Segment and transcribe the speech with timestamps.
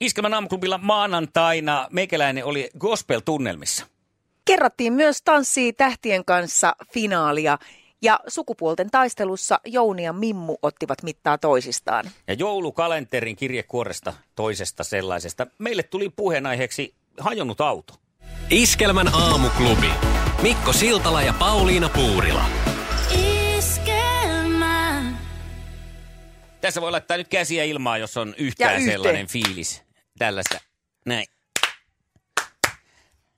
[0.00, 3.86] Iskelmän aamuklubilla maanantaina meikäläinen oli gospel-tunnelmissa.
[4.44, 7.58] Kerrattiin myös Tanssii tähtien kanssa finaalia
[8.02, 12.10] ja sukupuolten taistelussa Jouni ja Mimmu ottivat mittaa toisistaan.
[12.26, 17.94] Ja joulukalenterin kirjekuoresta toisesta sellaisesta meille tuli puheenaiheeksi hajonnut auto.
[18.50, 19.90] Iskelmän aamuklubi.
[20.42, 22.44] Mikko Siltala ja Pauliina Puurila.
[23.58, 25.02] Iskelmä.
[26.60, 29.87] Tässä voi laittaa nyt käsiä ilmaa, jos on yhtään sellainen fiilis.
[30.18, 30.58] Tällaista.
[31.06, 31.26] Näin.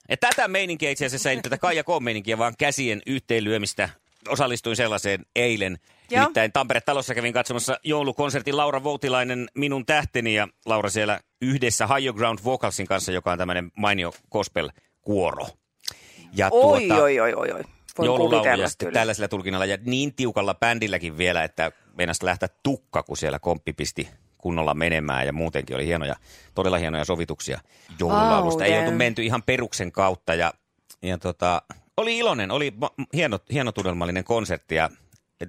[0.09, 3.89] Ja tätä meininkiä itse asiassa, ei tätä Kaija K-meininkiä, vaan käsien yhteenlyömistä.
[4.29, 5.79] Osallistuin sellaiseen eilen.
[6.11, 6.21] Joo.
[6.21, 12.39] Nimittäin Tampere-talossa kävin katsomassa joulukonsertin Laura Voutilainen Minun tähteni ja Laura siellä yhdessä Higher Ground
[12.45, 15.47] Vocalsin kanssa, joka on tämmöinen mainio gospel-kuoro.
[16.33, 17.63] Ja Oi, oi, oi, oi, oi.
[17.99, 23.17] Voin joululauluja sitten tällaisella tulkinnalla ja niin tiukalla bändilläkin vielä, että meinasi lähteä tukka, kun
[23.17, 24.09] siellä komppi pisti
[24.41, 26.17] kunnolla menemään ja muutenkin oli hienoja,
[26.55, 27.61] todella hienoja sovituksia
[28.01, 28.65] joululaulusta.
[28.65, 28.99] Ei Wow, oltu damn.
[28.99, 30.53] menty ihan peruksen kautta ja,
[31.03, 31.63] ja tota,
[31.97, 32.73] oli iloinen, oli
[33.15, 34.91] hieno, hieno tunnelmallinen konsertti ja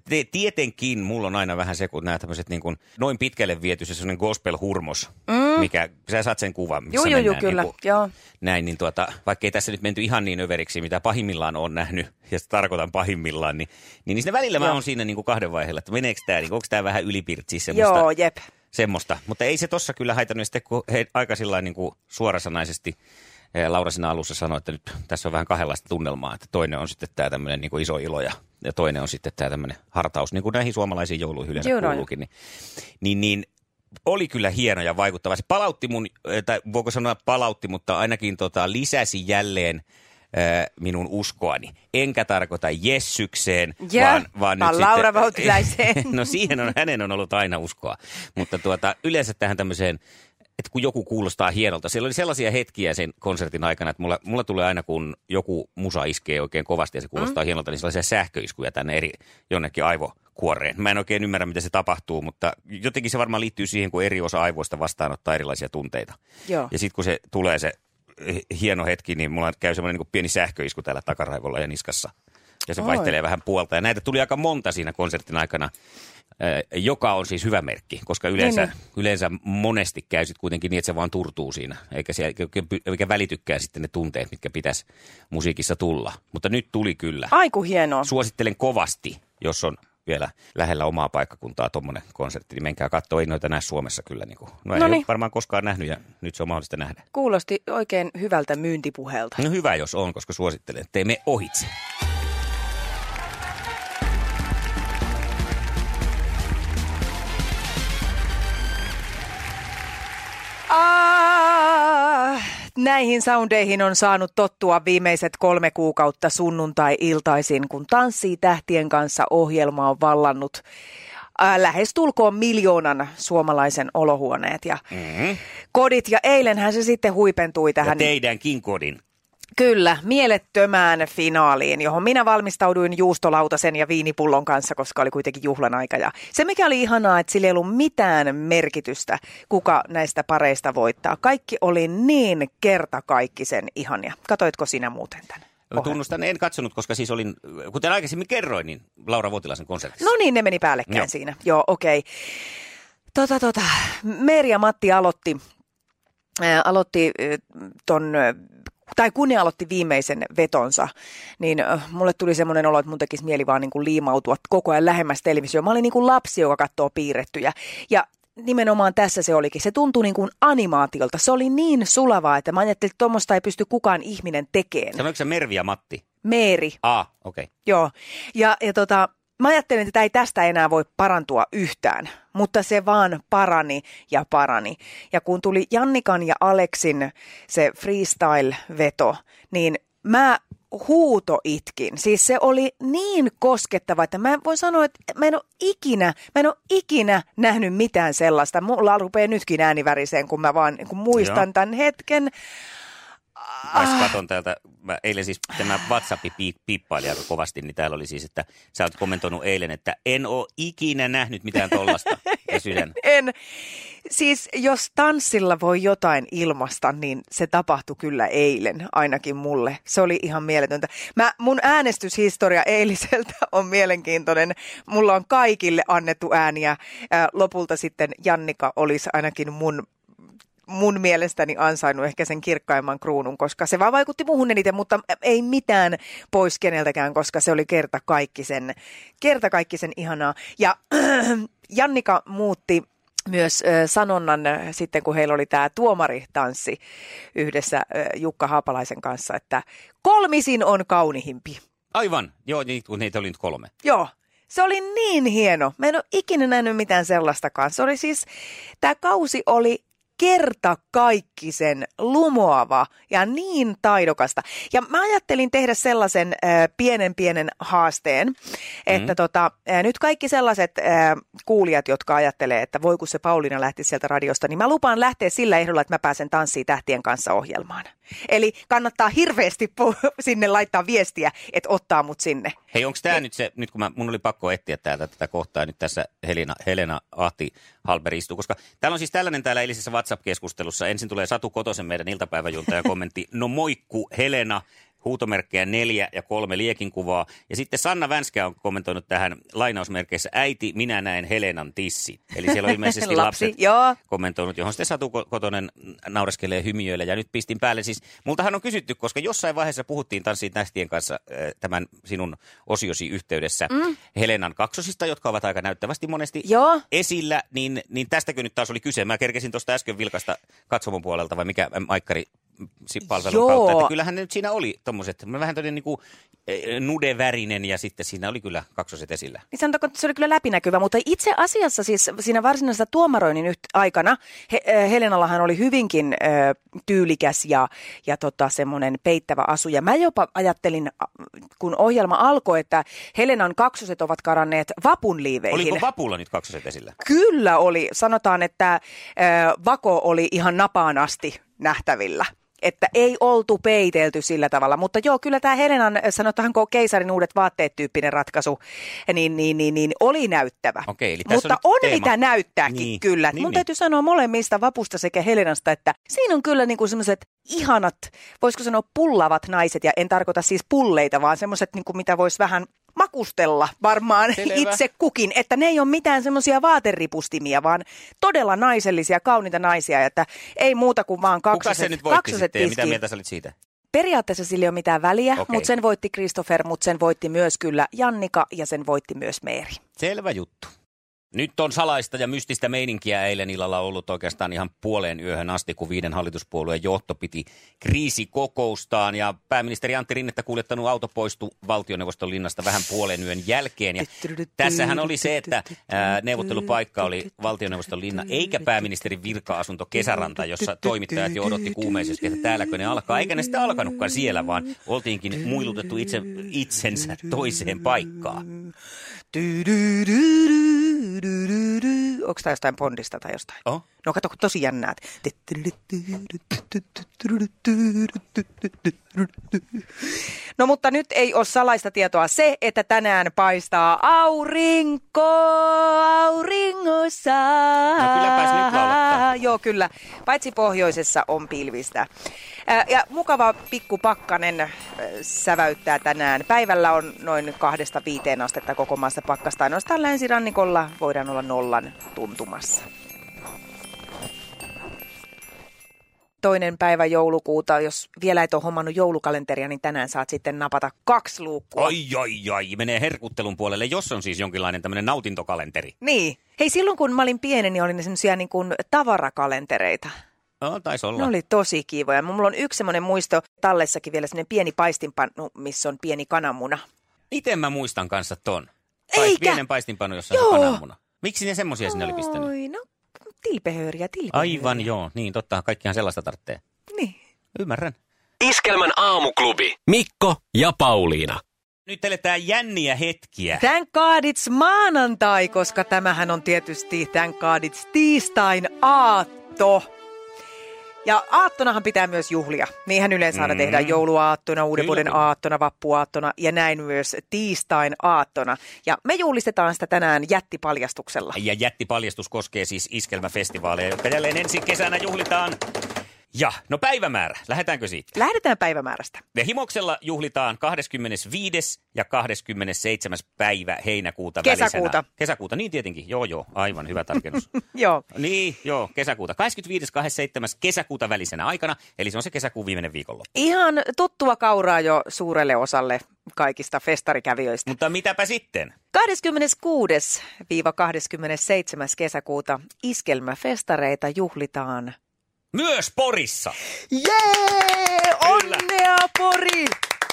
[0.09, 3.86] te- Tietenkin mulla on aina vähän se, kun nämä tämmöiset niin kuin noin pitkälle viety
[3.86, 5.59] se sellainen gospel-hurmos, mm.
[5.59, 7.62] mikä, sä saat sen kuvan, missä Joo, joo, joo, mennään kyllä.
[7.62, 8.09] niin kuin Joo.
[8.42, 12.08] näin, niin tuota, vaikka ei tässä nyt menty ihan niin överiksi, mitä pahimmillaan on nähnyt,
[12.31, 13.69] ja sitä tarkoitan pahimmillaan, niin,
[14.06, 14.73] niin, niin välillä mä Joo.
[14.73, 17.97] oon siinä niin kuin kahden vaiheella, että meneekö tämä, niin onko tämä vähän ylipirtsiä semmoista,
[18.00, 18.38] Joo, jep.
[18.72, 19.17] Semmoista.
[19.27, 22.94] Mutta ei se tossa kyllä haitannut, sitten kun he aika sillä niin kuin suorasanaisesti
[23.53, 26.88] eh, Laura siinä alussa sanoi, että nyt tässä on vähän kahdenlaista tunnelmaa, että toinen on
[26.88, 28.31] sitten tämä tämmöinen niin iso ilo ja,
[28.63, 32.19] ja toinen on sitten tämä tämmöinen hartaus, niin kuin näihin suomalaisiin jouluihin yleensä Joo, kuuluukin.
[32.19, 32.29] Niin,
[33.01, 33.44] niin, niin
[34.06, 35.35] oli kyllä hieno ja vaikuttava.
[35.35, 39.81] Se palautti mun, eh, tai voiko sanoa palautti, mutta ainakin tota, lisäsi jälleen
[40.38, 41.72] äh, minun uskoani.
[41.94, 45.14] Enkä tarkoita Jessykseen, Ja, vaan, vaan vaan nyt Laura
[45.64, 47.96] sitten, no siihen on, hänen on ollut aina uskoa.
[48.36, 50.00] Mutta tuota, yleensä tähän tämmöiseen,
[50.62, 51.90] että kun joku kuulostaa hienolta.
[51.90, 56.03] Siellä oli sellaisia hetkiä sen konsertin aikana, että mulla, mulla tulee aina, kun joku musa
[56.03, 57.46] iskee oikein kovasti ja se kuulostaa mm.
[57.46, 59.12] hienolta, niin sellaisia sähköiskuja tänne eri,
[59.50, 60.75] jonnekin aivokuoreen.
[60.81, 64.22] Mä en oikein ymmärrä, miten se tapahtuu, mutta jotenkin se varmaan liittyy siihen, kun eri
[64.22, 66.14] osa aivoista vastaanottaa erilaisia tunteita.
[66.47, 66.68] Joo.
[66.72, 67.72] Ja sitten kun se tulee se
[68.61, 72.09] hieno hetki, niin mulla käy semmoinen niin pieni sähköisku täällä takaraivolla ja niskassa.
[72.67, 72.88] Ja se Oi.
[72.88, 73.75] vaihtelee vähän puolta.
[73.75, 75.69] Ja näitä tuli aika monta siinä konsertin aikana,
[76.75, 80.85] joka on siis hyvä merkki, koska yleensä, Niin, yleensä monesti käy sit kuitenkin niin, että
[80.85, 82.44] se vaan turtuu siinä, eikä, se, eikä,
[82.85, 84.85] eikä välitykään sitten ne tunteet, mitkä pitäisi
[85.29, 86.13] musiikissa tulla.
[86.33, 87.28] Mutta nyt tuli kyllä.
[87.31, 88.03] Aiku hienoa.
[88.03, 93.19] Suosittelen kovasti, jos on vielä lähellä omaa paikkakuntaa tuommoinen konsertti, niin menkää katsoa.
[93.22, 94.25] Ei noita näe Suomessa kyllä.
[94.25, 94.51] Niin kuin.
[94.66, 95.00] No ei Noniin.
[95.00, 97.03] ole varmaan koskaan nähnyt ja nyt se on mahdollista nähdä.
[97.13, 99.35] Kuulosti oikein hyvältä myyntipuheelta.
[99.44, 101.66] No hyvä, jos on, koska suosittelen, että ei mene ohitse.
[112.84, 119.97] Näihin soundeihin on saanut tottua viimeiset kolme kuukautta sunnuntai-iltaisin, kun Tanssii tähtien kanssa ohjelma on
[120.02, 120.64] vallannut
[121.41, 125.38] äh, lähestulkoon miljoonan suomalaisen olohuoneet ja Mm-hmm.
[125.72, 126.09] kodit.
[126.09, 129.00] Ja eilenhän se sitten huipentui Ja tähän teidänkin kodin.
[129.61, 135.97] Kyllä, mielettömään finaaliin, johon minä valmistauduin juustolautasen ja viinipullon kanssa, koska oli kuitenkin juhlan aika.
[135.97, 139.17] Ja se mikä oli ihanaa, että sillä ei ollut mitään merkitystä,
[139.49, 141.16] kuka näistä pareista voittaa.
[141.16, 144.13] Kaikki oli niin kertakaikkisen ihania.
[144.27, 145.45] Katoitko sinä muuten tänne?
[145.73, 147.33] Mä Tunnustan, en katsonut, koska siis olin,
[147.72, 150.05] kuten aikaisemmin kerroin, niin Laura Voutilaisen konsertissa.
[150.05, 151.07] No niin, ne meni päällekkäin Joo.
[151.07, 151.35] siinä.
[151.45, 151.99] Joo, okei.
[151.99, 152.11] Okay.
[153.13, 153.61] Tota, tota,
[154.03, 155.38] Meeri ja Matti aloitti,
[156.41, 157.37] ää, aloitti ää,
[157.85, 158.34] ton, ää,
[158.96, 160.88] tai kun ne aloitti viimeisen vetonsa,
[161.40, 161.58] niin
[161.91, 165.22] mulle tuli semmoinen olo, että mun tekisi mieli vaan niin kuin liimautua koko ajan lähemmäs
[165.22, 165.64] televisioon.
[165.64, 167.52] Mä olin niin kuin lapsi, joka katsoo piirrettyjä.
[167.90, 169.61] Ja nimenomaan tässä se olikin.
[169.61, 171.17] Se tuntui niin kuin animaatiolta.
[171.17, 174.97] Se oli niin sulavaa, että mä ajattelin, että tuommoista ei pysty kukaan ihminen tekemään.
[174.97, 176.03] Sanoiko se Mervi ja Matti?
[176.23, 177.43] Meeri, Ah, okei.
[177.43, 177.53] Okay.
[177.67, 177.90] Joo,
[178.35, 179.09] ja, ja tota,
[179.41, 184.76] mä ajattelin, että ei tästä enää voi parantua yhtään, mutta se vaan parani ja parani.
[185.14, 187.11] Ja kun tuli Jannikan ja Aleksin
[187.47, 189.16] se freestyle-veto,
[189.52, 190.40] niin mä
[190.88, 191.97] huuto itkin.
[191.97, 196.40] Siis se oli niin koskettava, että mä voin sanoa, että mä en ole ikinä, mä
[196.40, 198.61] en ole ikinä nähnyt mitään sellaista.
[198.61, 201.53] Mulla rupeaa nytkin ääni väriseen, kun mä vaan kun muistan Joo.
[201.53, 202.29] tämän hetken.
[203.74, 206.26] Mä katon täältä, mä eilen siis tämä WhatsApp
[206.66, 210.48] piippaili aika kovasti, niin täällä oli siis, että sä oot kommentoinut eilen, että en oo
[210.58, 212.18] ikinä nähnyt mitään tollasta.
[213.03, 213.34] en.
[214.12, 219.78] Siis jos tanssilla voi jotain ilmasta, niin se tapahtui kyllä eilen, ainakin mulle.
[219.88, 220.88] Se oli ihan mieletöntä.
[221.16, 224.52] Mä, mun äänestyshistoria eiliseltä on mielenkiintoinen.
[224.86, 226.78] Mulla on kaikille annettu ääniä.
[227.34, 229.84] Lopulta sitten Jannika olisi ainakin mun
[230.72, 235.41] mun mielestäni ansainnut ehkä sen kirkkaimman kruunun, koska se vaan vaikutti muuhun eniten, mutta ei
[235.41, 235.97] mitään
[236.32, 238.73] pois keneltäkään, koska se oli kerta kaikki sen,
[239.20, 240.34] kerta kaikki sen ihanaa.
[240.59, 240.76] Ja
[241.78, 242.84] Jannika muutti
[243.29, 244.41] myös sanonnan
[244.72, 246.78] sitten, kun heillä oli tämä tuomaritanssi
[247.35, 247.82] yhdessä
[248.16, 249.64] Jukka Haapalaisen kanssa, että
[250.02, 251.59] kolmisin on kaunihimpi.
[251.94, 253.67] Aivan, joo, niin, kun niitä oli nyt kolme.
[253.84, 254.08] Joo,
[254.47, 255.74] se oli niin hieno.
[255.78, 257.72] Mä en ole ikinä nähnyt mitään sellaistakaan.
[257.72, 258.25] Se oli siis,
[258.82, 259.84] tämä kausi oli
[260.22, 264.41] kertakaikkisen lumoava ja niin taidokasta.
[264.74, 268.34] Ja mä ajattelin tehdä sellaisen äh, pienen pienen haasteen,
[268.88, 269.15] että mm.
[269.15, 270.86] tota, äh, nyt kaikki sellaiset äh,
[271.46, 275.29] kuulijat, jotka ajattelee, että voi kun se Pauliina lähti sieltä radiosta, niin mä lupaan lähteä
[275.29, 277.84] sillä ehdolla, että mä pääsen tanssiin tähtien kanssa ohjelmaan.
[278.29, 279.74] Eli kannattaa hirveästi
[280.20, 282.53] sinne laittaa viestiä, että ottaa mut sinne.
[282.74, 285.65] Hei, onko tämä nyt se, nyt kun mä, mun oli pakko etsiä täältä tätä kohtaa,
[285.65, 287.53] nyt tässä Helena, Helena Ahti
[287.84, 290.88] Halber istuu, koska täällä on siis tällainen täällä eilisessä WhatsApp-keskustelussa.
[290.88, 293.27] Ensin tulee Satu Kotosen meidän iltapäiväjuntajan kommentti.
[293.34, 294.62] No moikku Helena,
[295.06, 297.25] huutomerkkejä neljä ja kolme liekin kuvaa.
[297.50, 302.22] Ja sitten Sanna Vänskä on kommentoinut tähän lainausmerkeissä, äiti, minä näen Helenan tissi.
[302.36, 303.96] Eli siellä on ilmeisesti Lapsi, lapset joo.
[304.08, 305.72] kommentoinut, johon sitten Satu Kotonen
[306.08, 307.03] naureskelee hymiöillä.
[307.03, 311.13] Ja nyt pistin päälle siis, multahan on kysytty, koska jossain vaiheessa puhuttiin tanssiin tähtien kanssa
[311.13, 312.38] äh, tämän sinun
[312.68, 313.98] osiosi yhteydessä mm.
[314.15, 316.82] Helenan kaksosista, jotka ovat aika näyttävästi monesti joo.
[316.92, 317.44] esillä.
[317.53, 319.06] Niin, niin tästäkö nyt taas oli kyse?
[319.06, 320.38] Mä kerkesin tuosta äsken vilkasta
[320.68, 322.25] katsomon puolelta, vai mikä Maikkari
[323.08, 323.48] palvelun Joo.
[323.48, 323.72] kautta.
[323.72, 325.98] Että kyllähän ne nyt siinä oli tommoset, vähän todella niin kuin
[326.48, 329.42] e, nudevärinen ja sitten siinä oli kyllä kaksoset esillä.
[329.51, 333.70] Niin sanotaanko, että se oli kyllä läpinäkyvä, mutta itse asiassa siis siinä varsinaisessa tuomaroinnin yht-
[333.74, 334.18] aikana
[334.51, 336.25] He- e, Helenallahan oli hyvinkin ö,
[336.86, 337.68] tyylikäs ja,
[338.08, 339.70] ja tota, semmoinen peittävä asu.
[339.70, 340.92] Ja mä jopa ajattelin,
[341.60, 342.84] kun ohjelma alkoi, että
[343.18, 345.56] Helenan kaksoset ovat karanneet vapun liiveihin.
[345.56, 346.94] Oliko vapulla nyt kaksoset esillä?
[347.08, 347.89] Kyllä oli.
[347.92, 348.82] Sanotaan, että ö,
[349.65, 352.25] vako oli ihan napaan asti nähtävillä
[352.62, 354.77] että ei oltu peitelty sillä tavalla.
[354.77, 358.60] Mutta joo, kyllä tämä Helenan, sanotaanko keisarin uudet vaatteet tyyppinen ratkaisu,
[359.13, 360.84] niin, niin, niin, niin oli näyttävä.
[360.88, 363.00] Okei, eli Mutta on, on mitä näyttääkin niin.
[363.00, 363.31] kyllä.
[363.31, 363.53] Niin, Mun niin.
[363.53, 367.98] täytyy sanoa molemmista vapusta sekä Helenasta, että siinä on kyllä niinku semmoiset ihanat,
[368.41, 372.65] voisiko sanoa pullavat naiset, ja en tarkoita siis pulleita, vaan semmoiset, niinku, mitä voisi vähän
[373.01, 374.53] makustella varmaan Selvä.
[374.56, 377.82] itse kukin, että ne ei ole mitään semmoisia vaateripustimia, vaan
[378.22, 380.25] todella naisellisia, kauniita naisia, että
[380.56, 383.53] ei muuta kuin vaan kaksoset, Kuka se nyt voitti sitten mitä mieltä sä olit siitä?
[383.92, 385.46] Periaatteessa sillä ei ole mitään väliä, okay.
[385.50, 389.72] mutta sen voitti Christopher, mutta sen voitti myös kyllä Jannika ja sen voitti myös Meeri.
[389.98, 390.68] Selvä juttu.
[391.36, 395.89] Nyt on salaista ja mystistä meininkiä eilen illalla ollut oikeastaan ihan puoleen yöhön asti, kun
[395.89, 397.45] viiden hallituspuolueen johto piti
[397.79, 399.15] kriisikokoustaan.
[399.15, 403.95] Ja pääministeri Antti Rinnettä kuljettanut auto poistui valtioneuvoston linnasta vähän puoleen yön jälkeen.
[403.95, 404.03] Ja
[404.57, 405.63] tässähän oli se, että
[406.24, 412.77] neuvottelupaikka oli valtioneuvoston linna, eikä pääministerin virka-asunto Kesäranta, jossa toimittajat jo odotti kuumeisesti, että täälläkö
[412.77, 413.19] ne alkaa.
[413.19, 418.73] Eikä ne sitä alkanutkaan siellä, vaan oltiinkin muilutettu itse, itsensä toiseen paikkaan.
[422.27, 423.62] Onko tämä jostain Bondista tai jostain?
[423.65, 423.84] Oh.
[424.05, 424.93] No kato, tosi jännää.
[430.58, 435.22] No mutta nyt ei ole salaista tietoa se, että tänään paistaa aurinko
[436.25, 437.31] auringossa.
[437.98, 439.36] No kyllä nyt laulattaa.
[439.36, 439.89] Joo, kyllä.
[440.25, 442.08] Paitsi pohjoisessa on pilvistä.
[442.88, 444.72] Ja mukava pikkupakkanen
[445.22, 446.41] säväyttää tänään.
[446.48, 449.63] Päivällä on noin kahdesta viiteen astetta koko maassa pakkasta.
[449.63, 452.84] Ainoastaan länsirannikolla voidaan olla nollan tuntumassa.
[456.41, 457.79] Toinen päivä joulukuuta.
[457.79, 461.86] Jos vielä et ole hommannut joulukalenteria, niin tänään saat sitten napata kaksi luukkua.
[461.86, 462.75] Ai, ai, ai.
[462.75, 465.95] Menee herkuttelun puolelle, jos on siis jonkinlainen tämmöinen nautintokalenteri.
[466.00, 466.38] Niin.
[466.60, 470.10] Hei, silloin kun mä olin pieni, niin oli ne semmoisia niin kuin tavarakalentereita.
[470.62, 471.17] No, taisi olla.
[471.17, 472.21] Ne oli tosi kivoja.
[472.21, 476.77] Mulla on yksi semmoinen muisto tallessakin vielä semmoinen pieni paistinpanu, missä on pieni kananmuna.
[477.31, 478.69] Miten mä muistan kanssa ton?
[479.13, 479.39] Eikä.
[479.39, 480.95] Pienen paistinpanu, jossa on kananmuna.
[481.21, 482.50] Miksi ne semmoisia sinne oli pistänyt?
[482.50, 482.83] Oi, no
[483.41, 484.60] tilpehööriä, tilpehööriä.
[484.60, 486.62] Aivan joo, niin totta, kaikkihan sellaista tarvitsee.
[486.98, 487.15] Niin.
[487.60, 487.93] Ymmärrän.
[488.41, 489.75] Iskelmän aamuklubi.
[489.89, 491.39] Mikko ja Pauliina.
[491.88, 493.57] Nyt eletään jänniä hetkiä.
[493.57, 499.83] Thank God it's maanantai, koska tämähän on tietysti Thank God it's tiistain aatto.
[501.05, 502.67] Ja aattonahan pitää myös juhlia.
[502.86, 503.58] Niinhän yleensä aina Mm.
[503.58, 505.17] tehdään jouluaattona, uuden vuoden kyllä.
[505.20, 508.58] aattona, vappuaattona ja näin myös tiistain aattona.
[508.86, 511.34] Ja me juhlistetaan sitä tänään jättipaljastuksella.
[511.38, 515.53] Ja jättipaljastus koskee siis iskelmäfestivaaleja, jotka jälleen ensi kesänä juhlitaan.
[516.33, 518.19] Ja, no päivämäärä, lähdetäänkö siitä?
[518.19, 519.19] Lähdetään päivämäärästä.
[519.35, 521.81] Me Himoksella juhlitaan 25.
[521.95, 523.17] ja 27.
[523.38, 524.97] päivä heinäkuuta Kesäkuuta.
[524.97, 525.13] välisenä.
[525.15, 526.09] Kesäkuuta, niin tietenkin.
[526.09, 527.50] Joo, joo, aivan hyvä tarkennus.
[527.75, 528.03] Joo.
[528.17, 529.35] niin, joo, kesäkuuta.
[529.35, 529.93] 25.
[529.93, 530.50] 27.
[530.59, 533.31] kesäkuuta välisenä aikana, eli se on se kesäkuun viimeinen viikonloppu.
[533.35, 536.00] Ihan tuttua kauraa jo suurelle osalle
[536.35, 537.71] kaikista festarikävijöistä.
[537.71, 538.73] Mutta mitäpä sitten?
[538.97, 539.01] 26-27.
[541.97, 544.93] kesäkuuta iskelmäfestareita juhlitaan.
[545.53, 546.53] Myös Porissa.
[546.91, 548.15] Jee!
[548.22, 549.65] Onnea Pori!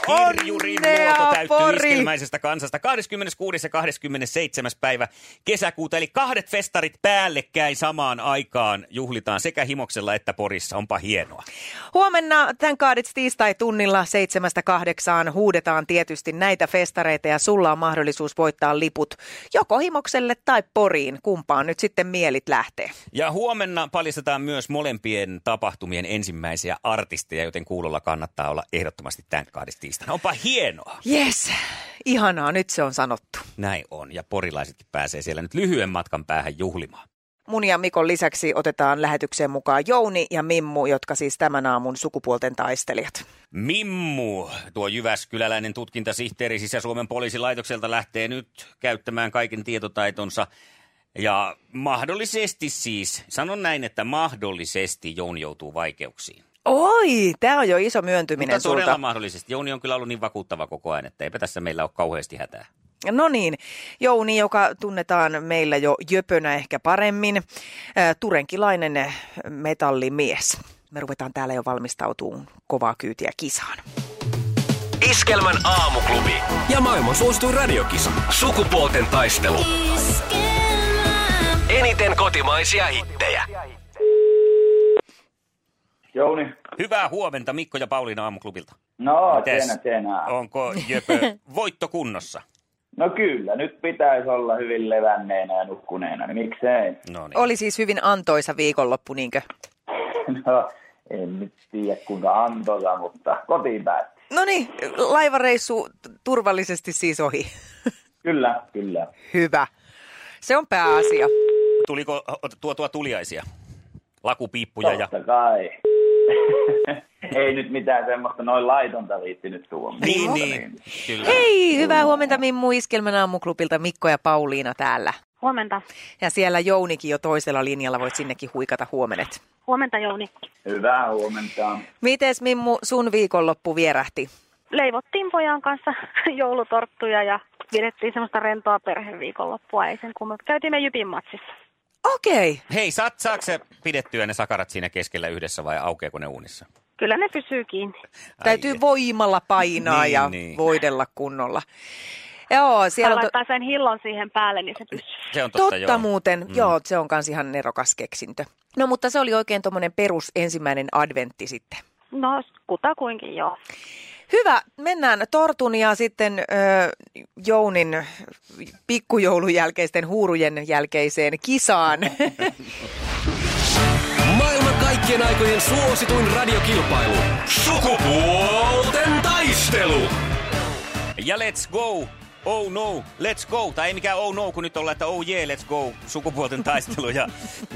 [0.08, 1.90] Kirjurin Onnea muoto täyttyy Pori!
[1.90, 3.66] iskelmäisestä kansasta 26.
[3.66, 4.70] ja 27.
[4.80, 5.08] päivä
[5.44, 5.96] kesäkuuta.
[5.96, 10.76] Eli kahdet festarit päällekkäin samaan aikaan juhlitaan sekä Himoksella että Porissa.
[10.76, 11.42] Onpa hienoa.
[11.94, 14.04] Huomenna tämän kaadits tiistai tunnilla
[15.28, 19.14] 7-8 huudetaan tietysti näitä festareita ja sulla on mahdollisuus voittaa liput
[19.54, 21.18] joko Himokselle tai Poriin.
[21.22, 22.90] Kumpaan nyt sitten mielit lähtee.
[23.12, 29.86] Ja huomenna paljastetaan myös molempien tapahtumien ensimmäisiä artisteja, joten kuulolla kannattaa olla ehdottomasti tämän kahdesta
[29.98, 30.12] tiistaina.
[30.12, 30.98] Onpa hienoa.
[31.06, 31.50] Yes,
[32.04, 33.38] ihanaa, nyt se on sanottu.
[33.56, 37.08] Näin on, ja porilaisetkin pääsee siellä nyt lyhyen matkan päähän juhlimaan.
[37.48, 42.56] Mun ja Mikon lisäksi otetaan lähetykseen mukaan Jouni ja Mimmu, jotka siis tämän aamun sukupuolten
[42.56, 43.26] taistelijat.
[43.50, 50.46] Mimmu, tuo Jyväskyläläinen tutkintasihteeri Sisä-Suomen poliisilaitokselta lähtee nyt käyttämään kaiken tietotaitonsa.
[51.18, 56.44] Ja mahdollisesti siis, sanon näin, että mahdollisesti Jouni joutuu vaikeuksiin.
[56.68, 58.98] Oi, tämä on jo iso myöntyminen Mutta todella sulta.
[58.98, 59.52] mahdollisesti.
[59.52, 62.66] Jouni on kyllä ollut niin vakuuttava koko ajan, että eipä tässä meillä ole kauheasti hätää.
[63.10, 63.54] No niin,
[64.00, 67.42] Jouni, joka tunnetaan meillä jo jöpönä ehkä paremmin,
[68.20, 69.12] turenkilainen
[69.48, 70.58] metallimies.
[70.90, 73.78] Me ruvetaan täällä jo valmistautumaan kovaa kyytiä kisaan.
[75.10, 76.34] Iskelmän aamuklubi
[76.68, 78.10] ja maailman suosituin radiokisa.
[78.30, 79.58] Sukupuolten taistelu.
[81.68, 83.46] Eniten kotimaisia hittejä.
[86.18, 86.46] Jouni.
[86.78, 88.76] Hyvää huomenta Mikko ja Pauliina aamuklubilta.
[88.98, 89.66] No, Mites?
[89.66, 90.22] tjena, tjena.
[90.22, 91.18] Onko Jöpö
[91.54, 92.42] voitto kunnossa?
[92.96, 96.92] No kyllä, nyt pitäisi olla hyvin levänneenä ja nukkuneena, niin miksei?
[97.12, 97.38] No niin.
[97.38, 99.40] Oli siis hyvin antoisa viikonloppu, niinkö?
[100.46, 100.68] No,
[101.10, 104.20] en nyt tiedä kuinka antoisa, mutta kotiin päätti.
[104.34, 105.88] No niin, laivareissu
[106.24, 107.46] turvallisesti siis ohi.
[108.22, 109.06] Kyllä, kyllä.
[109.34, 109.66] Hyvä.
[110.40, 111.26] Se on pääasia.
[111.86, 112.22] Tuliko
[112.60, 113.42] tuotua tuliaisia?
[114.24, 115.08] Lakupiippuja ja...
[115.10, 115.70] Totta kai.
[117.36, 119.96] Ei nyt mitään semmoista noin laitonta viittinyt tuoda.
[120.06, 121.24] Niin, Mutta niin, kyllä.
[121.26, 125.12] Hei, hyvää huomenta Mimmu Iskelmän aamuklubilta Mikko ja Pauliina täällä.
[125.42, 125.82] Huomenta.
[126.20, 129.42] Ja siellä Jounikin jo toisella linjalla, voit sinnekin huikata huomenet.
[129.66, 130.26] Huomenta Jouni.
[130.64, 131.78] Hyvää huomenta.
[132.00, 134.28] Mites Mimmu sun viikonloppu vierähti?
[134.70, 135.94] Leivottiin pojan kanssa
[136.40, 139.86] joulutorttuja ja pidettiin semmoista rentoa perheviikonloppua.
[139.86, 140.44] Ei sen kummemmin.
[140.44, 141.52] Käytiin me Jypin matsissa.
[142.14, 142.50] Okei.
[142.50, 142.64] Okay.
[142.74, 146.66] Hei, saat, saako se pidettyä ne sakarat siinä keskellä yhdessä vai aukeako ne uunissa?
[146.96, 148.02] Kyllä ne pysyy kiinni.
[148.44, 150.56] Täytyy Ai, voimalla painaa Niin, ja niin.
[150.56, 151.62] voidella kunnolla.
[152.50, 155.08] Joo, siellä on to- laittaa sen hillon siihen päälle, niin se pysyy.
[155.32, 155.98] Se on totta, totta joo.
[155.98, 156.46] muuten.
[156.48, 156.54] Mm.
[156.54, 158.44] Joo, se on kans ihan nerokas keksintö.
[158.76, 161.78] No mutta se oli oikein tuommoinen perus ensimmäinen adventti sitten.
[162.10, 163.56] No, kutakuinkin joo.
[164.32, 166.42] Hyvä, mennään Tortun ja sitten ö,
[167.46, 168.06] Jounin
[168.86, 172.00] pikkujoulun jälkeisten huurujen jälkeiseen kisaan.
[174.38, 177.16] Maailman kaikkien aikojen suosituin radiokilpailu.
[177.46, 180.02] Sukupuolten taistelu.
[181.24, 182.17] Ja let's go!
[182.50, 183.72] Oh no, let's go.
[183.74, 185.92] Tai ei mikään oh no, kun nyt ollaan, että oh yeah, let's go.
[186.06, 187.08] Sukupuolten taistelu.
[187.08, 187.28] Ja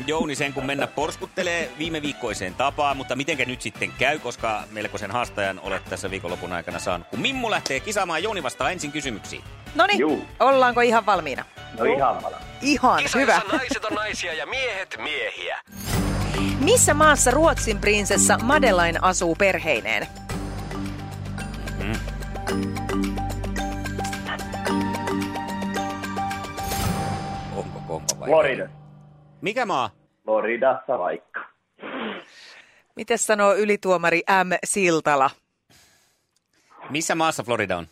[0.07, 5.11] Jouni sen kun mennä porskuttelee viime viikkoiseen tapaan, mutta mitenkä nyt sitten käy, koska melkoisen
[5.11, 7.09] haastajan olet tässä viikonlopun aikana saanut.
[7.09, 9.45] Kun Mimmu lähtee kisaamaan, Jouni vastaa ensin kysymyksiin.
[9.75, 10.25] No niin, Juu.
[10.41, 11.45] ollaanko ihan valmiina?
[11.79, 12.43] No ihan valmis.
[12.63, 13.33] Ihan, hyvä.
[13.35, 15.61] Kisassa naiset on naisia ja miehet miehiä.
[16.61, 20.07] Missä maassa Ruotsin prinsessa Madeleine asuu perheineen?
[27.93, 28.29] Komma vai?
[28.29, 28.69] Florida.
[29.41, 29.91] Mikä maa?
[30.25, 31.41] Floridassa vaikka.
[32.97, 34.53] Miten sanoo ylituomari M.
[34.65, 35.31] Siltala?
[36.91, 37.87] Missä maassa Florida on?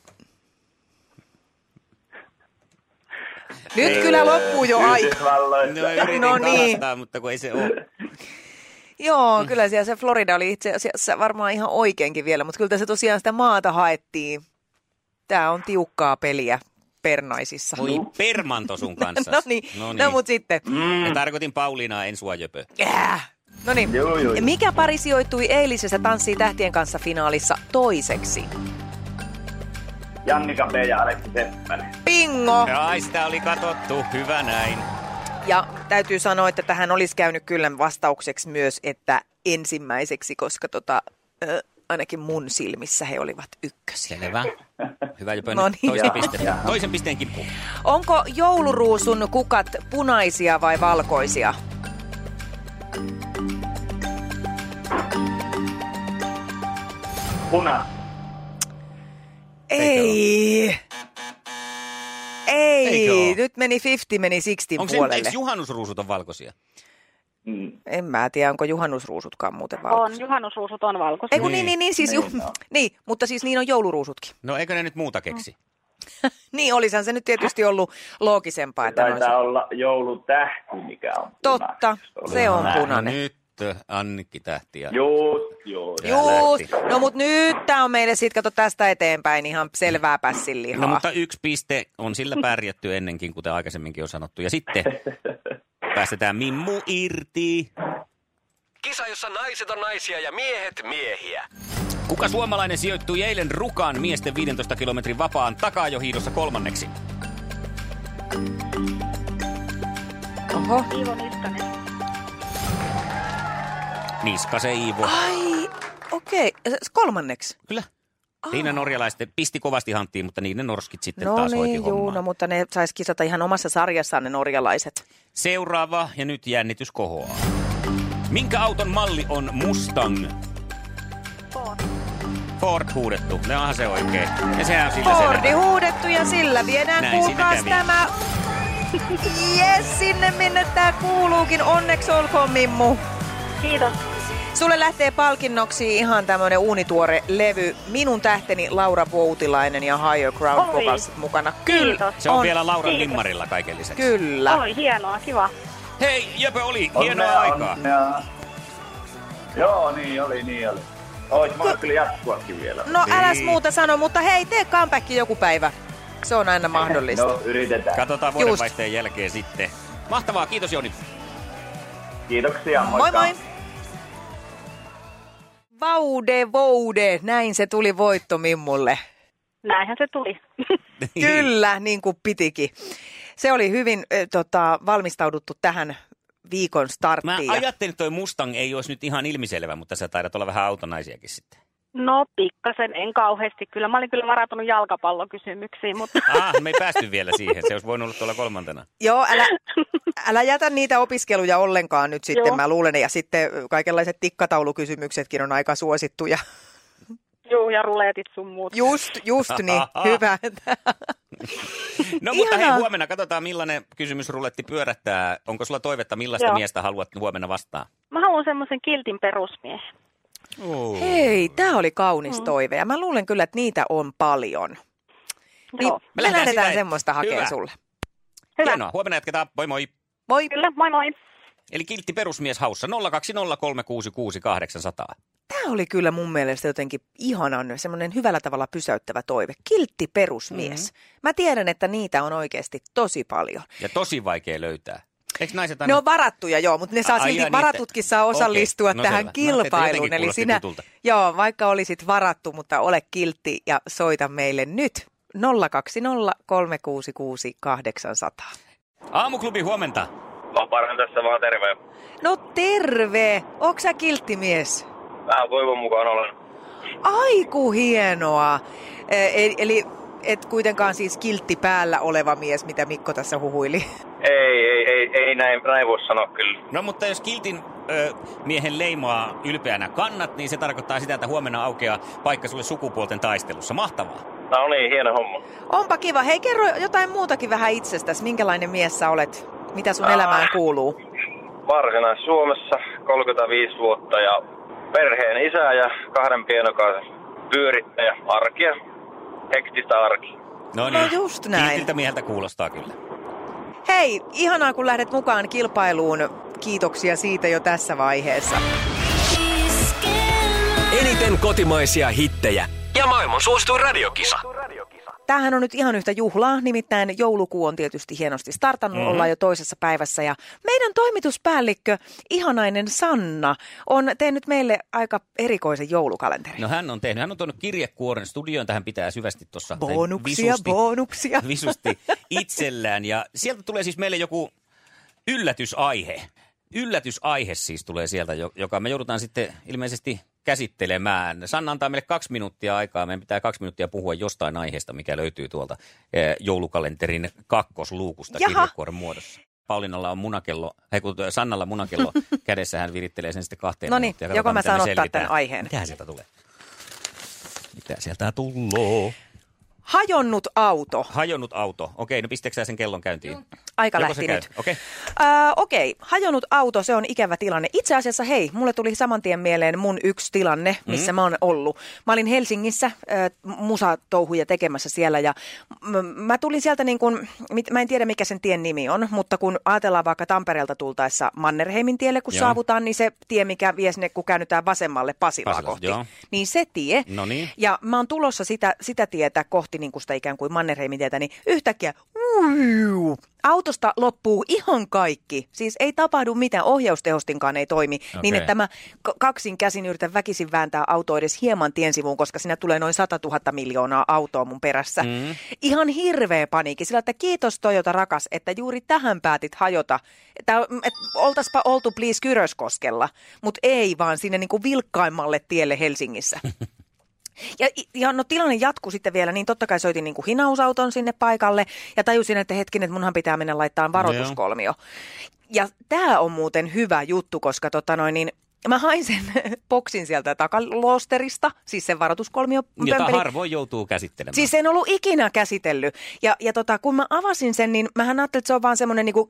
[3.76, 5.16] Nyt kyllä loppuu jo aika.
[6.21, 6.57] No, No niin.
[6.57, 7.87] kalastaa, mutta kun ei se ole.
[8.99, 12.87] Joo, kyllä siellä se Florida oli itse asiassa varmaan ihan oikeinkin vielä, mutta kyllä se
[12.87, 14.40] tosiaan sitä maata haettiin.
[15.28, 16.59] Tämä on tiukkaa peliä
[17.02, 17.76] pernaisissa.
[17.76, 19.30] Voi permanto sun kanssa.
[19.30, 20.61] No niin, no, no mutta sitten.
[21.09, 22.64] Ja tarkoitin Pauliinaa, en sua jöpö.
[22.80, 23.30] Äh.
[23.64, 23.95] No niin.
[23.95, 24.35] Joo, joo.
[24.40, 28.45] Mikä pari sijoittui eilisessä Tanssii tähtien kanssa finaalissa toiseksi?
[30.26, 30.75] Jannika B.
[30.88, 31.87] ja Aleksi Seppänen.
[32.04, 32.66] Bingo!
[32.78, 34.04] Ai, sitä oli katsottu.
[34.12, 34.78] Hyvä näin.
[35.47, 41.02] Ja täytyy sanoa, että tähän olisi käynyt kyllä vastaukseksi myös, että ensimmäiseksi, koska tota,
[41.90, 44.18] ainakin mun silmissä he olivat ykkösiä.
[44.18, 44.44] Selvä.
[45.20, 45.78] Hyvä Jöpö, No niin.
[45.87, 47.40] toisen, pisteen, toisen pisteen kimppu.
[47.85, 51.54] Onko jouluruusun kukat punaisia vai valkoisia?
[57.50, 57.87] Puna.
[59.70, 60.78] Ei.
[62.47, 63.35] Ei.
[63.35, 65.14] Nyt meni 50, meni 60 Onko se, puolelle.
[65.16, 66.52] eikö juhannusruusut on valkoisia?
[67.50, 67.73] Mm.
[67.87, 70.16] En mä tiedä, onko juhannusruusutkaan muuten valkoisia.
[70.16, 71.35] On, juhannusruusut on valkoisia.
[71.37, 72.52] Ei kun niin, niin, niin, siis ju- Niin, no.
[72.75, 74.30] niin, mutta siis niin on jouluruusutkin.
[74.42, 75.57] No eikö ne nyt muuta keksi?
[76.52, 77.90] Niin, olisihan se nyt tietysti ollut
[78.21, 79.49] loogisempaa, että ne Taitaa olisi...
[79.49, 82.33] olla joulutähti, mikä on Totta, punainen.
[82.33, 82.80] se on Näin.
[82.80, 83.14] punainen.
[83.14, 83.35] No nyt
[83.88, 84.90] Annikki Tähti ja...
[84.92, 85.97] Just, joo.
[86.04, 86.88] Juus, lähti.
[86.88, 90.80] no mut nyt tää on meille sit, kato tästä eteenpäin ihan selvää pässinlihaa.
[90.80, 94.42] No mutta yksi piste on sillä pärjätty ennenkin, kuten aikaisemminkin on sanottu.
[94.42, 94.85] Ja sitten
[95.94, 97.73] päästetään Mimmu irti.
[98.82, 101.49] Kisa, jossa naiset on naisia ja miehet miehiä.
[102.09, 106.87] Kuka suomalainen sijoittui eilen Rukaan miesten 15 kilometrin vapaan takaajohiidossa kolmanneksi?
[110.54, 110.85] Oho.
[110.99, 111.70] Iivo Niskanen.
[114.23, 115.04] Niskase Iivo.
[115.04, 115.68] Ai,
[116.11, 116.52] okei.
[116.66, 116.78] Okay.
[116.92, 117.59] Kolmanneksi.
[117.68, 117.82] Kyllä.
[118.50, 121.97] Siinä norjalaiset pisti kovasti hanttiin, mutta niin ne norskit sitten No taas hoiti niin, juu,
[121.97, 122.14] hommaa.
[122.14, 125.04] no mutta ne sais kisata ihan omassa sarjassaan ne norjalaiset.
[125.32, 127.37] Seuraava ja nyt jännitys kohoaa.
[128.30, 130.26] Minkä auton malli on Mustang?
[131.50, 131.80] Ford.
[132.61, 133.40] Ford huudettu.
[133.49, 134.28] Ne onhan se oikein.
[134.59, 135.64] Ja sehän on sillä Fordi selvä.
[135.64, 138.06] huudettu ja sillä viedään Näin kuulkaas tämä.
[139.59, 141.62] Jes, sinne minne tää kuuluukin.
[141.62, 142.97] Onneksi olkoon, Mimmu.
[143.62, 143.92] Kiitos.
[144.54, 147.76] Sulle lähtee palkinnoksi ihan tämmönen uunituore levy.
[147.88, 150.66] Minun tähteni Laura Voutilainen ja Higher Oi.
[150.72, 151.53] Vocals mukana.
[151.64, 152.14] Kiitos.
[152.18, 152.42] Se on, On.
[152.42, 152.98] vielä Lauran Kiitos.
[153.09, 154.03] limmarilla kaiken lisäksi.
[154.03, 154.57] Kyllä.
[154.57, 155.48] Oi, hienoa, kiva.
[156.01, 156.90] Hei, Jöpö oli.
[156.94, 157.72] Onnea, Hienoa aikaa.
[157.72, 158.22] onnea.
[159.57, 160.81] Joo, niin oli, niin oli.
[161.31, 162.83] Ois voinut kyllä jatkuakin vielä.
[162.87, 163.14] No Niin.
[163.16, 165.72] äläs muuta sano, mutta hei, tee comeback joku päivä.
[166.25, 167.27] Se on aina mahdollista.
[167.27, 167.96] No, yritetään.
[167.96, 169.70] Katsotaan vuodenvaihteen jälkeen sitten.
[170.11, 170.92] Mahtavaa, kiitos Joni.
[172.29, 173.20] Kiitoksia, Moi moikka.
[173.20, 173.35] moi!
[175.81, 178.99] Vaude, voude, näin se tuli voitto Mimmulle.
[179.62, 180.40] Näinhän se tuli.
[181.21, 182.71] Kyllä, niin kuin pitikin.
[183.37, 185.97] Se oli hyvin äh, tota, valmistauduttu tähän
[186.51, 187.47] viikon Mä starttiin.
[187.47, 190.64] ja- ajattelin, että toi Mustang ei olisi nyt ihan ilmiselvä, mutta sä taidat olla vähän
[190.64, 191.60] autonaisiakin sitten.
[191.92, 193.88] No pikkasen, en kauheasti kyllä.
[193.88, 197.62] Mä olin kyllä varautunut jalkapallokysymyksiin, mutta Ah, me ei päästy vielä siihen.
[197.68, 198.87] Se olisi voinut olla tuolla kolmantena.
[199.00, 199.46] Joo, älä,
[200.29, 202.57] älä jätä niitä opiskeluja ollenkaan nyt sitten, Joo.
[202.57, 202.94] mä luulen.
[202.94, 206.38] Ja sitten kaikenlaiset tikkataulukysymyksetkin on aika suosittuja.
[207.50, 208.76] juu, ja ruleetit sun muut.
[208.76, 210.38] Just, just niin, hyvä.
[212.20, 212.79] No mutta hei, Ihanaa.
[212.79, 215.37] huomenna katsotaan millainen kysymysruletti pyörättää.
[215.48, 216.55] Onko sulla toivetta, millaista Joo.
[216.55, 217.87] miestä haluat huomenna vastaan?
[218.11, 219.94] Mä haluan semmoisen kiltin perusmiehen.
[221.01, 224.71] Hei, tämä oli kaunis toive ja mä luulen kyllä, että niitä on paljon.
[224.71, 225.99] Niin Joo.
[225.99, 227.71] me, Me lähdetään sitä- semmoista hakemaan sulle.
[228.59, 228.71] Hyvä.
[228.71, 229.47] Hienoa, huomenna jatketaan.
[229.57, 229.89] Moi moi.
[230.29, 230.49] Moi!
[230.49, 231.11] Kyllä, moi moi.
[231.73, 232.91] Eli kiltti perusmies haussa 020366800.
[235.49, 239.53] Tämä oli kyllä mun mielestä jotenkin ihanan, semmoinen hyvällä tavalla pysäyttävä toive.
[239.69, 240.93] Kiltti perusmies.
[240.93, 241.19] Mm-hmm.
[241.23, 243.63] Mä tiedän, että niitä on oikeasti tosi paljon.
[243.81, 245.03] Ja tosi vaikea löytää.
[245.40, 245.92] Eikö naiset aina...
[245.92, 249.03] Ne on varattuja, joo, mutta ne saa Ai, silti, niitä- varatutkin saa osallistua Okei, no
[249.03, 249.29] tähän selvä.
[249.31, 250.12] No, kilpailuun.
[250.12, 250.83] Eli sinä, tutulta.
[251.05, 255.07] joo, vaikka olisit varattu, mutta ole kiltti ja soita meille nyt
[255.70, 258.46] 020 366 800.
[259.12, 260.07] Aamuklubi, huomenta.
[260.55, 261.76] Vaparan tässä vaan terve.
[262.22, 263.44] No terve!
[263.61, 264.87] Onko sä kilttimies?
[265.26, 266.35] Vähän toivon mukaan olen.
[267.03, 268.61] Aiku hienoa.
[269.09, 269.85] E- Eli
[270.22, 273.85] et kuitenkaan siis kiltti päällä oleva mies, mitä Mikko tässä huhuili.
[274.20, 276.59] Ei, ei, ei, ei näin, näin voi sanoa kyllä.
[276.72, 277.59] No mutta jos kiltin
[277.90, 278.12] ö,
[278.44, 283.74] miehen leimaa ylpeänä kannat, niin se tarkoittaa sitä, että huomenna aukeaa paikka sulle sukupuolten taistelussa.
[283.74, 284.18] Mahtavaa.
[284.50, 285.38] No niin, hieno homma.
[285.72, 286.22] Onpa kiva.
[286.22, 288.22] Hei, kerro jotain muutakin vähän itsestäsi.
[288.22, 289.48] Minkälainen mies sä olet?
[289.74, 290.14] Mitä sun Ah.
[290.14, 291.00] elämään kuuluu?
[291.68, 294.42] Varsinais-Suomessa 35 vuotta ja
[294.92, 297.12] perheen isä ja kahden pienokaisen
[297.54, 298.16] pyörittäjä.
[298.28, 298.74] Arkia.
[299.55, 300.37] Hektistä arki.
[300.77, 301.69] No, No just näin.
[301.69, 302.95] Kiltiltä mieheltä kuulostaa kyllä.
[303.89, 306.31] Hei, ihanaa kun lähdet mukaan kilpailuun.
[306.61, 308.57] Kiitoksia siitä jo tässä vaiheessa.
[311.01, 314.37] Eniten kotimaisia hittejä ja maailman suosituin radiokisa.
[315.31, 319.12] Tämähän on nyt ihan yhtä juhlaa, nimittäin joulukuu on tietysti hienosti startannut, mm-hmm.
[319.12, 321.99] ollaan jo toisessa päivässä ja meidän toimituspäällikkö,
[322.31, 326.61] ihanainen Sanna, on tehnyt meille aika erikoisen joulukalenterin.
[326.61, 329.77] No hän on tehnyt, hän on tuonut kirjekuoren studioon, tähän pitää syvästi tuossa.
[329.77, 331.43] Bonuksia, visusti, bonuksia.
[331.49, 331.99] Visusti
[332.31, 334.51] itsellään ja sieltä tulee siis meille joku
[335.29, 336.23] yllätysaihe.
[336.75, 341.42] Yllätysaihe siis tulee sieltä, jo- joka me joudutaan sitten ilmeisesti käsittelemään.
[341.48, 343.07] Sanna antaa meille kaksi minuuttia aikaa.
[343.07, 345.76] Meidän pitää kaksi minuuttia puhua jostain aiheesta, mikä löytyy tuolta
[346.12, 348.55] eh, joulukalenterin kakkosluukusta Jaha.
[348.55, 349.40] kirjekuoren muodossa.
[349.66, 352.12] Paulinalla on munakello, hei kun Sannalla munakello
[352.44, 354.29] kädessä, hän virittelee sen sitten kahteen minuuttiin.
[354.31, 355.64] Ja joko mä saan ottaa tämän aiheen?
[355.64, 356.24] Mitä sieltä tulee?
[357.74, 359.12] Mitä sieltä tulloo?
[359.90, 361.07] Hajonnut auto.
[361.11, 361.90] Hajonnut auto.
[361.96, 363.46] Okei, no pisteekö sä sen kellon käyntiin?
[363.76, 364.50] Aika Joko lähti nyt.
[364.57, 364.76] Okei.
[365.20, 367.68] Äh, Okei, hajonnut auto, se on ikävä tilanne.
[367.72, 371.16] Itse asiassa hei, mulle tuli saman tien mieleen mun yksi tilanne, missä mm.
[371.16, 371.76] mä oon ollut.
[372.07, 372.92] Mä olin Helsingissä äh,
[373.44, 375.35] musatouhuja tekemässä siellä ja
[375.81, 379.09] m- mä tulin sieltä niin kuin, mit- mä en tiedä mikä sen tien nimi on,
[379.11, 382.40] mutta kun ajatellaan vaikka Tampereelta tultaessa Mannerheimin tielle, kun Joo.
[382.40, 386.07] saavutaan, niin se tie, mikä vie sinne, kun käännytään vasemmalle Pasilaa Pasilasta, kohti, joo.
[386.31, 387.05] niin se tie.
[387.09, 387.48] No niin.
[387.57, 391.19] Ja mä oon tulossa sitä, sitä tietä kohti niin kuin sitä ikään kuin Mannerheimin tietä,
[391.19, 391.95] niin yhtäkkiä
[392.38, 395.49] uiu, autosta loppuu ihan kaikki.
[395.53, 397.97] Siis ei tapahdu mitään, ohjaustehostinkaan ei toimi.
[397.97, 398.21] Okay.
[398.23, 398.69] Niin, että mä
[399.19, 403.19] kaksin käsin yritän väkisin vääntää auto edes hieman tien sivuun, koska siinä tulee noin 100
[403.25, 405.03] 000 miljoonaa autoa mun perässä.
[405.03, 405.35] Mm.
[405.62, 406.85] Ihan hirveä paniikki.
[406.85, 410.01] Sillä, että kiitos Toyota rakas, että juuri tähän päätit hajota.
[410.38, 413.09] Että, et, oltaspa oltu please Kyröskoskella,
[413.43, 416.40] mutta ei vaan sinne niin kuin vilkkaimmalle tielle Helsingissä.
[417.59, 421.12] Ja, ja no tilanne jatkuu sitten vielä, niin totta kai soitin niin kuin hinausauton sinne
[421.12, 424.74] paikalle ja tajusin, että hetken, että munhan pitää mennä laittaa varoituskolmio.
[425.50, 428.29] Ja tämä on muuten hyvä juttu, koska tota noin, niin
[428.68, 429.22] mä hain sen
[429.68, 432.62] boksin sieltä takaloosterista, siis sen varoituskolmio.
[432.76, 433.18] Jota pömpeli.
[433.18, 434.35] harvoin joutuu käsittelemään.
[434.35, 435.94] Siis en ollut ikinä käsitellyt.
[436.22, 439.05] Ja, ja tota, kun mä avasin sen, niin mähän ajattelin, että se on vaan semmoinen
[439.05, 439.29] niinku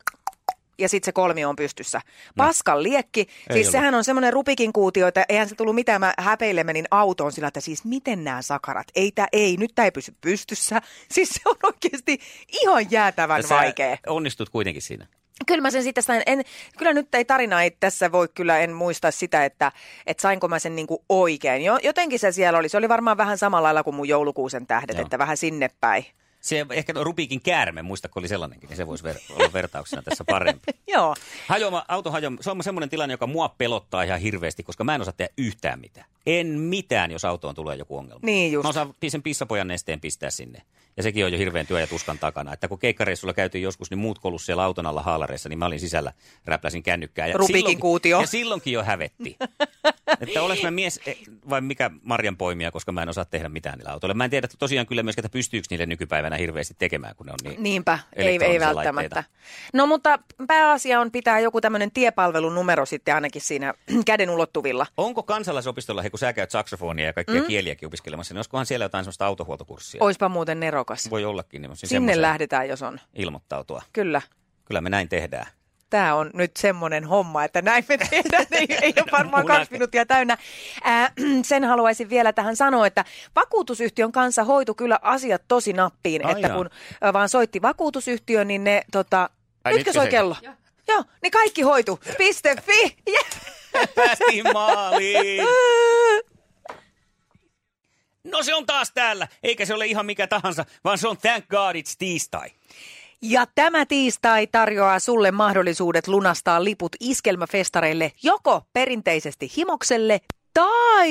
[0.81, 2.01] ja sitten se kolmio on pystyssä.
[2.37, 3.73] Paskan liekki, siis ollut.
[3.73, 7.49] sehän on semmoinen rupikin kuutio, että eihän se tullut mitään, mä häpeille menin autoon sillä,
[7.49, 10.83] että siis miten nämä sakarat, ei tää, ei, nyt tämä ei pysy pystyssä.
[11.13, 12.19] Siis se on oikeasti
[12.63, 13.97] ihan jäätävän Sä vaikea.
[14.07, 15.07] onnistut kuitenkin siinä.
[15.47, 16.43] Kyllä mä sen sitten sain, en,
[16.79, 19.73] kyllä nyt ei tarina ei tässä voi kyllä, en muista sitä, että,
[20.07, 21.63] että sainko mä sen niinku oikein.
[21.63, 24.97] Jo, jotenkin se siellä oli, se oli varmaan vähän samalla lailla kuin mun joulukuusen tähdet,
[24.97, 25.03] Joo.
[25.03, 26.07] että vähän sinne päin.
[26.41, 30.25] Se ehkä tuo Rubikin käärme, muistako oli sellainenkin, niin se voisi ver- olla vertauksena tässä
[30.25, 30.73] parempi.
[30.95, 31.15] Joo.
[31.47, 35.01] Hajoma, auto hajoma, se on semmoinen tilanne, joka mua pelottaa ihan hirveästi, koska mä en
[35.01, 36.07] osaa tehdä yhtään mitään.
[36.27, 38.21] En mitään, jos autoon tulee joku ongelma.
[38.23, 38.63] Niin just.
[38.63, 40.63] Mä osaan sen pissapojan nesteen pistää sinne.
[40.97, 42.53] Ja sekin on jo hirveän työ ja tuskan takana.
[42.53, 45.81] Että kun keikkareissulla käytiin joskus, niin muut kolus siellä auton alla haalareissa, niin mä olin
[45.81, 46.13] sisällä,
[46.45, 47.27] räpläsin kännykkää.
[47.27, 48.21] Ja Rubikin silloinkin- kuutio.
[48.21, 49.37] Ja silloinkin jo hävetti.
[50.21, 51.17] että oleks mä mies eh,
[51.51, 54.15] vai mikä marjan poimija, koska mä en osaa tehdä mitään niillä autoilla.
[54.15, 57.33] Mä en tiedä että tosiaan kyllä myöskään, että pystyykö niille nykypäivänä hirveästi tekemään, kun ne
[57.33, 59.17] on niin Niinpä, ei, ei välttämättä.
[59.17, 59.25] laitteita.
[59.73, 63.75] No mutta pääasia on pitää joku tämmöinen tiepalvelunumero sitten ainakin siinä
[64.07, 64.87] käden ulottuvilla.
[64.97, 67.47] Onko kansalaisopistolla, kun sä käyt saksofonia ja kaikkia mm.
[67.47, 70.05] kieliäkin opiskelemassa, niin olisikohan siellä jotain sellaista autohuoltokurssia?
[70.05, 71.11] Oispa muuten nerokas.
[71.11, 73.01] Voi ollakin, niin Sinne lähdetään, jos on.
[73.15, 73.83] ilmoittautua.
[73.93, 74.23] Kyllä.
[74.65, 75.47] Kyllä me näin tehdään.
[75.91, 78.47] Tämä on nyt semmoinen homma, että näin me tehdään.
[78.51, 80.39] Ei, ei ole varmaan kaksi minuuttia täynnä.
[80.85, 83.05] Ää, sen haluaisin vielä tähän sanoa, että
[83.37, 86.27] vakuutusyhtiön kanssa hoitu kyllä asiat tosi nappiin.
[86.27, 86.57] Ai että jaa.
[86.57, 86.71] kun
[87.13, 89.31] vaan soitti vakuutusyhtiö, niin ne tota...
[89.65, 90.37] Ai, nytkö nytkö soi se- kello?
[90.43, 90.55] Joo.
[90.89, 92.01] Joo, niin kaikki hoitu.
[92.19, 92.97] Piste fi.
[93.09, 93.25] Yeah.
[93.95, 95.47] Päästiin maaliin!
[98.25, 101.49] No se on taas täällä, eikä se ole ihan mikä tahansa, vaan se on thank
[101.49, 102.49] god it's tiistai.
[103.23, 110.21] Ja tämä tiistai tarjoaa sulle mahdollisuudet lunastaa liput iskelmäfestareille joko perinteisesti Himokselle
[110.55, 111.11] tai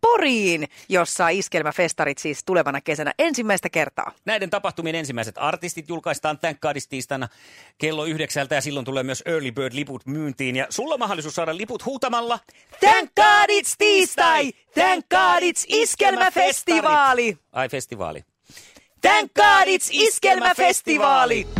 [0.00, 4.12] Poriin, jossa iskelmäfestarit siis tulevana kesänä ensimmäistä kertaa.
[4.24, 7.28] Näiden tapahtumien ensimmäiset artistit julkaistaan It's tiistaina
[7.78, 10.56] kello yhdeksältä ja silloin tulee myös Early Bird liput myyntiin.
[10.56, 12.38] Ja sulla on mahdollisuus saada liput huutamalla
[12.80, 14.52] Thank God it's tiistai!
[14.74, 17.38] Thank God it's iskelmäfestivaali!
[17.52, 18.24] Ai festivaali.
[19.00, 21.59] Thank God it's iskelmäfestivaali!